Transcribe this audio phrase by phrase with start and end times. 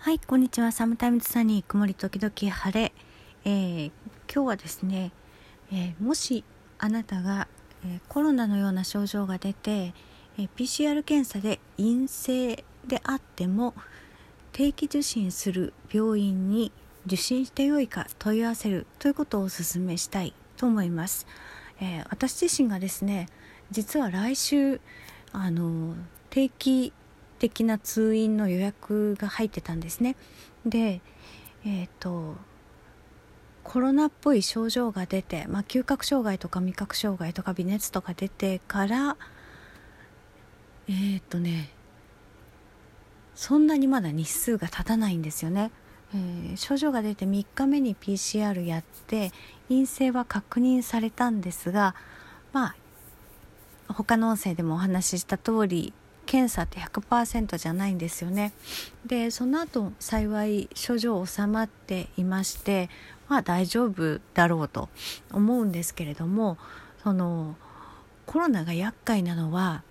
[0.00, 0.70] はい、こんにちは。
[0.70, 2.92] サムタイムズサニー、曇り時々晴れ。
[3.44, 3.90] えー、
[4.32, 5.10] 今日はですね、
[5.72, 6.44] えー、もし
[6.78, 7.48] あなたが、
[7.84, 9.92] えー、コロナのような症状が出て、
[10.38, 13.74] え PCR 検査で陰性であっても
[14.52, 16.70] 定期受診する病院に
[17.06, 21.26] 受診してよいか問い合わせるということをお勧めしたいと思います。
[21.80, 23.28] え私自身がですね、
[23.72, 24.80] 実は来週
[25.32, 25.96] あの
[26.30, 26.92] 定期
[27.38, 30.16] 的な通院の予約が入ってたんですね。
[30.66, 31.00] で、
[31.64, 32.36] えっ、ー、と
[33.68, 39.16] コロナっぽい症状が出て、まあ、嗅覚障害とか味覚障害とか微熱とか出てから
[40.88, 41.70] えっ、ー、とね
[43.34, 45.70] そんなにまだ日数が経たないんですよね。
[46.14, 49.30] えー、症状が出て3日目に PCR やって
[49.68, 51.94] 陰性は確認されたんですが
[52.54, 52.74] ま
[53.88, 55.92] あ他の音声でもお話しした通り
[56.28, 58.52] 検査って100%じゃないんですよね。
[59.06, 62.90] でその後幸い症状収まっていまして
[63.28, 64.90] まあ大丈夫だろうと
[65.32, 66.58] 思うんですけれども
[67.02, 67.56] その
[68.26, 69.82] コロナが厄介なのは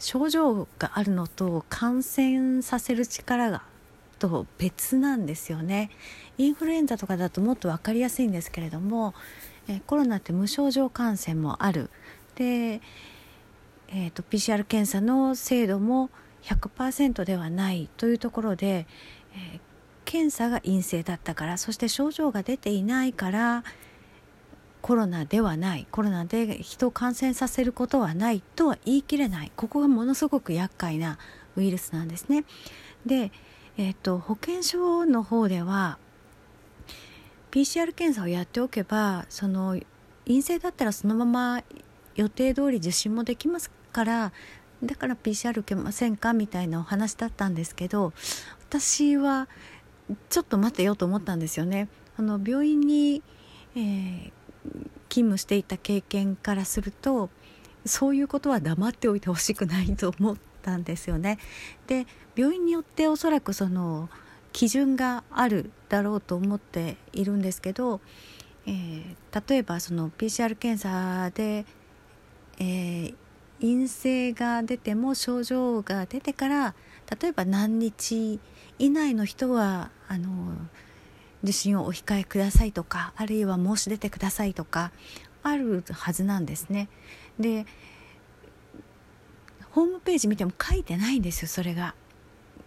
[0.00, 3.62] 症状があるのと感染させる力が
[4.18, 5.90] と別なんですよね
[6.36, 9.14] インフルエンザとかだともっと分かりやすいんですけれども
[9.68, 11.90] えコロナって無症状感染もある
[12.34, 12.80] で
[13.88, 16.10] えーと、PCR 検査の精度も
[16.42, 18.86] 100%ではないというところで、
[19.34, 19.60] えー、
[20.04, 23.64] 検査が陰性だったからそして症状が出ていないから
[24.80, 31.18] コロナではないコロナで人を感染させることはないとは言い切れないここがものすごく厄介な
[31.56, 32.44] ウイルスなんですね。
[33.04, 33.32] で、
[33.78, 35.98] えーと保健所の方では
[37.50, 39.80] PCR 検査をやっておけばその
[40.26, 41.62] 陰性だったらそのまま
[42.14, 44.32] 予定通り受診もできますから
[44.84, 48.12] だから PCR 受けませんかみたいなお話だったんですけど
[48.68, 49.48] 私は
[50.28, 51.88] ちょっと待てよと思ったんですよね。
[52.18, 53.22] あの病院に、
[53.74, 54.32] えー、
[55.08, 57.30] 勤務していた経験からすると
[57.86, 61.38] そういうことは黙っておいてほしくないと思ったんですよね。
[61.86, 64.10] で病院によっておそらくその
[64.52, 68.02] 基準があるだろうと思っているんですけど、
[68.66, 71.64] えー、例えばその PCR 検査で
[72.58, 73.14] えー、
[73.60, 76.74] 陰性が出ても症状が出てから
[77.20, 78.40] 例えば何日
[78.78, 80.54] 以内の人はあの
[81.42, 84.92] 受診をお控えくださいとかあるいは申し出てくださいとか
[85.42, 86.88] あるはずなんですね。
[87.38, 87.66] で
[89.70, 91.94] ホームページ見ても書いてないんですよそれが。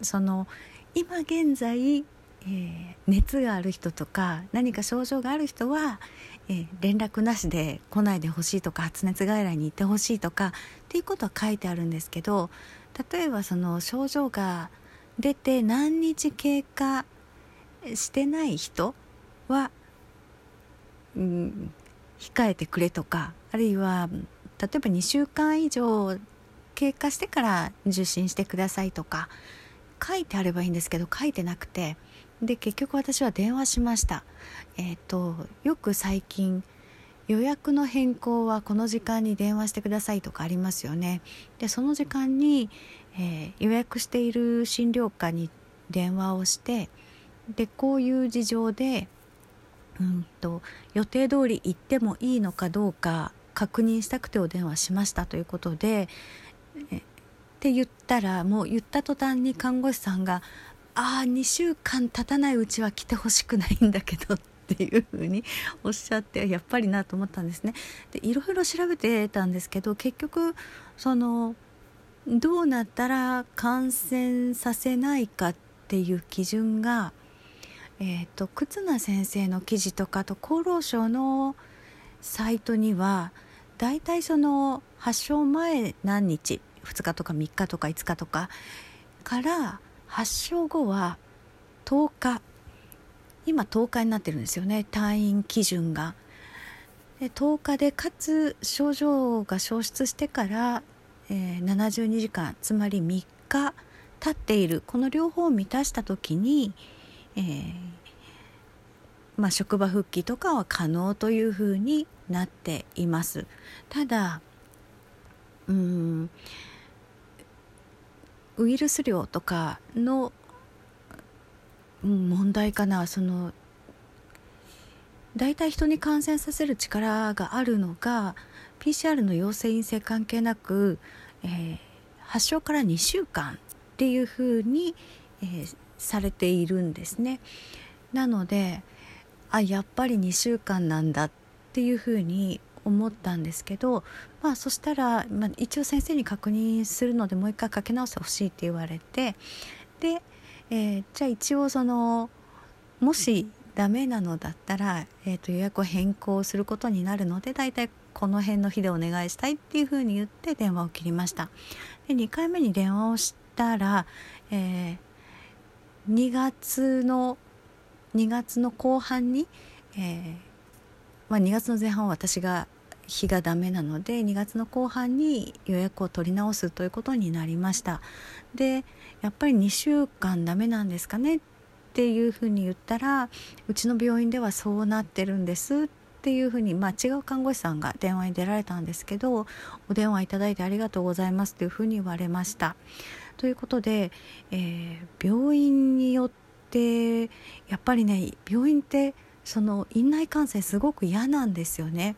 [0.01, 0.47] その
[0.95, 2.05] 今現在
[2.43, 5.99] えー、熱がある人とか何か症状がある人は、
[6.47, 10.51] えー、連絡なしで来ないでほしいとか発熱外来に行ってほしいとかっ
[10.87, 12.49] ていうことは書いてあるんですけど
[13.11, 14.69] 例えばその症状が
[15.19, 17.05] 出て何日経過
[17.93, 18.95] してない人
[19.47, 19.71] は、
[21.15, 21.71] うん、
[22.19, 24.09] 控えてくれとかあるいは
[24.61, 26.17] 例えば2週間以上
[26.75, 29.29] 経過してから受診してくださいとか
[30.01, 31.97] 書いてあればいいんですけど書いてなくて
[32.41, 34.23] で結局私は電話しました。
[34.77, 36.63] えっ、ー、とよく最近
[37.27, 41.21] 予約の変更はこの時間に電話してくださいとかありますよね。
[41.59, 42.69] でその時間に、
[43.17, 45.49] えー、予約している診療科に
[45.89, 46.89] 電話をして
[47.55, 49.07] でこういう事情で
[49.99, 50.61] うんと
[50.93, 56.07] 予定通り行ってもいいのかどうか確認したくてお電話しましたということで
[56.91, 57.01] えっ
[57.59, 60.41] て言ったらもう言った途端に看護師さんが
[61.01, 64.37] ああ2週間経たないうちは来てほしくないんだけどっ
[64.67, 65.45] ていうふうに
[65.81, 67.73] おっしゃって やっぱりなと思ったんですね。
[68.11, 70.55] でいろいろ調べてたんですけど結局
[70.97, 71.55] その
[72.27, 75.55] どうなったら感染させないかっ
[75.87, 77.13] ていう基準が、
[78.01, 81.55] えーと、忽那先生の記事とかと厚労省の
[82.19, 83.31] サイトには
[83.77, 88.49] だいたいその発症前何日2日とか3日とか5日とか
[89.23, 91.17] から発症後は
[91.85, 92.41] 10日
[93.45, 96.15] 今10日になってるんですよね退院基準が。
[97.19, 100.83] で10日でかつ症状が消失してから、
[101.29, 103.73] えー、72時間つまり3日
[104.19, 106.73] 経っているこの両方を満たした時に、
[107.35, 107.73] えー、
[109.37, 113.45] まあ、職場復帰とかは可能というふうになっています。
[113.89, 114.41] ただ
[115.67, 116.29] うん
[118.59, 120.33] ウイルス量とかの
[122.03, 123.53] 問題かなその
[125.37, 128.35] 大体人に感染させる力があるのが
[128.79, 130.99] PCR の陽性陰性関係なく、
[131.43, 131.77] えー、
[132.19, 133.57] 発症から2週間っ
[133.95, 134.93] ていうふうに、
[135.41, 137.39] えー、されているんですね。
[138.11, 138.83] なので
[139.51, 141.31] あやっぱり2週間なんだっ
[141.71, 144.03] ていうふうに思ったんですけど、
[144.41, 149.35] まあ、そしたら、まあ、一応先生に確認するのでもう一回かけ直してほしいって言われて
[149.99, 150.21] で、
[150.69, 152.29] えー、じゃあ一応その
[152.99, 161.49] もしダメなのだったら、えー、と予約を変更することになるのでだいたいこの辺の日でお願いしたいっていうふうに言って電話を切りました。
[162.07, 164.05] で2回目に電話をしたら、
[164.51, 167.37] えー、2月の
[168.15, 169.47] 2月の後半に、
[169.95, 170.49] えー
[171.29, 172.67] まあ、2月の前半は私が
[173.09, 178.01] 日がダメなので2月の後半に予約を取り直すということになりました。
[178.53, 178.85] で
[179.21, 181.37] やっぱり2週間ダメなんですかね？
[181.37, 181.39] っ
[181.93, 183.29] ていうふうに言ったら
[183.67, 185.83] うちの病院ではそうなってるんです。
[185.83, 185.87] っ
[186.21, 189.47] ていうふうに、まあ、違う看護師さんが電話に出られたんですけど
[189.89, 191.55] お電話いただいてありがとうございます。
[191.55, 192.75] というふうに言われました。
[193.37, 194.11] ということで、
[194.51, 196.31] えー、病院によっ
[196.69, 197.27] てや
[197.77, 202.15] っぱりね病院ってその院内感染すごく嫌なんですよね。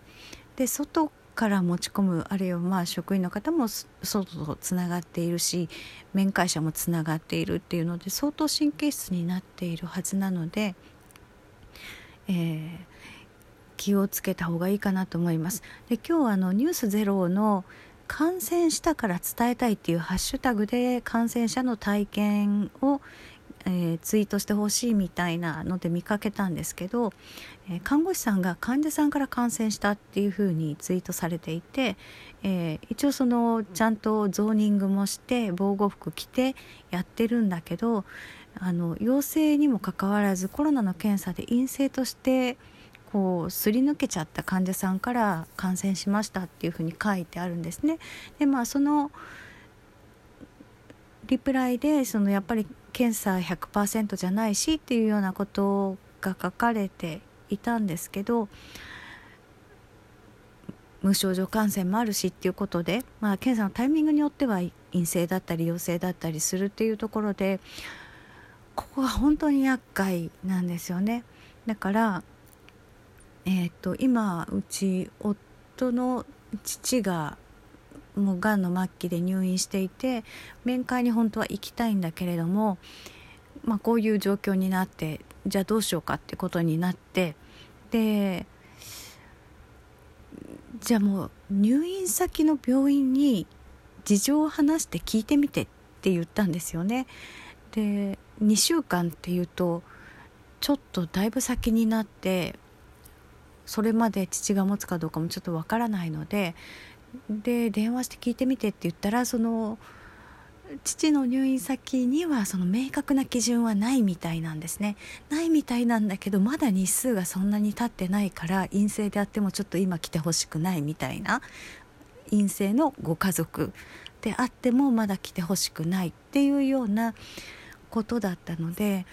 [0.61, 5.69] で外から持ち込むあるいはまあ職員の方も外とつながっているし
[6.13, 10.75] 面会者もつながっているっていうので相当神経質になっているはずなので、
[12.27, 12.77] えー、
[13.75, 15.63] 気をつけた方がいいかなと思います。
[15.89, 17.65] で今日あのニュースゼロの
[18.05, 23.01] 感染したから伝えたいっていうハッシュタグで感染者の体験を
[23.65, 27.13] えー、ツイートしてほしいみたいなので見かけたんですけど、
[27.69, 31.97] えー、看護師さんが患者さんから感染したっていうふうにツイートされていて、
[32.43, 36.55] えー、一応そのちゃんとゾーニングもして防護服着て
[36.89, 38.05] やってるんだけど
[38.59, 42.57] あの陽性にもかかわらずコロナの検査で陰性として
[43.11, 47.99] こうすり抜けちゃった患者さんから感染しましたっていうふうに書いてあるんですね。
[48.39, 49.11] でまあその
[51.27, 58.47] リプライでそのやっぱり検査100%じゃないしっていうようなことが書かれていたんですけど
[61.01, 64.61] 無症状感染もあるしっていうことで、まあ、検査のタイミングによっては
[64.91, 67.59] 陰性だったり陽性だったりするっていうところで
[68.75, 71.23] ここが本当に厄介なんですよね。
[71.65, 72.23] だから、
[73.45, 76.25] えーと今うち夫の
[76.63, 77.37] 父が
[78.15, 80.23] もうがんの末期で入院していて
[80.65, 82.77] 面会に本当は行きたいんだけれども、
[83.63, 87.35] まあ、こういう状況になってじゃあどうしようかってことになって
[87.91, 88.45] で
[90.79, 93.45] じゃあもう入院先の病院に
[94.03, 95.67] 事情を話して聞いてみてっ
[96.01, 97.05] て言ったんですよね。
[97.71, 99.83] で2週間っていうと
[100.59, 102.55] ちょっとだいぶ先になって
[103.65, 106.55] それまで父が持つかどうかもちょっとわからないので
[107.29, 109.77] で電話して聞いてみてって言ったらその
[110.83, 114.95] 父の入院先にはその明確な基準はないみたいなんですね。
[115.29, 121.41] ないみたいなんだけどまだ日数がそんなに経ってないから陰性であってもちょっと今来てほしくないみたいな
[122.29, 123.73] 陰性のご家族
[124.21, 127.13] であってもまだ来てほしくないっていうような
[127.89, 129.05] ことだったので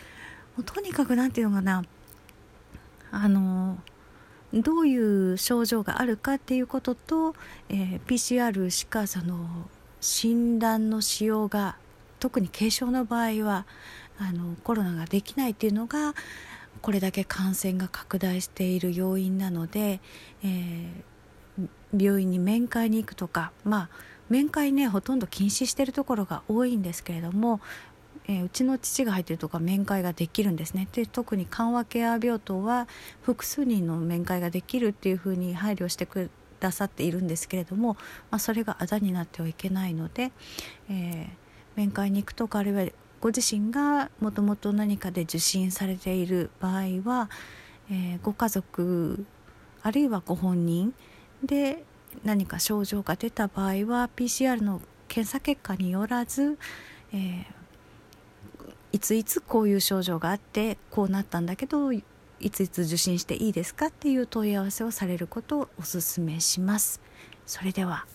[0.56, 1.84] もうとにかく何て言うのかな
[3.10, 3.78] あの
[4.54, 7.34] どういう症状があるかっていうことと、
[7.68, 9.68] えー、PCR しかその
[10.00, 11.76] 診断のしようが
[12.18, 13.66] 特に軽症の場合は
[14.18, 16.14] あのコロナができないっていうのが
[16.80, 20.00] これだけ感染が拡大している要因なので、
[20.42, 21.68] えー、
[22.04, 23.88] 病院に面会に行くとかまあ
[24.28, 27.60] 面会ねほとんど禁止してるところが多いんですけれども
[28.28, 30.86] えー、うちの父が入ってるとか面会ができるんですね。
[30.92, 32.86] で特に緩和ケア病棟は
[33.22, 36.30] 複数人の面会ができるっていうふうに配慮してく
[36.60, 37.94] ださっているんですけれども、
[38.30, 40.30] まあ、それがあだになってはいけないので、
[40.90, 41.28] えー、
[41.76, 47.30] 面会に行くとかあるいはご自身がもともと何かで受診されている場合は、
[47.90, 49.24] えー、ご家族
[49.82, 50.94] あるいはご本人
[51.42, 51.84] で
[52.24, 56.58] 何か症状が出た場合は PCR の検査結果によらず、
[57.12, 57.44] えー、
[58.92, 62.02] いついつこういう症状があってこうなったんだけどい
[62.50, 67.00] ついつ受診していいですかっていう問い合わせをされることをおすすめします。
[67.46, 68.06] それでは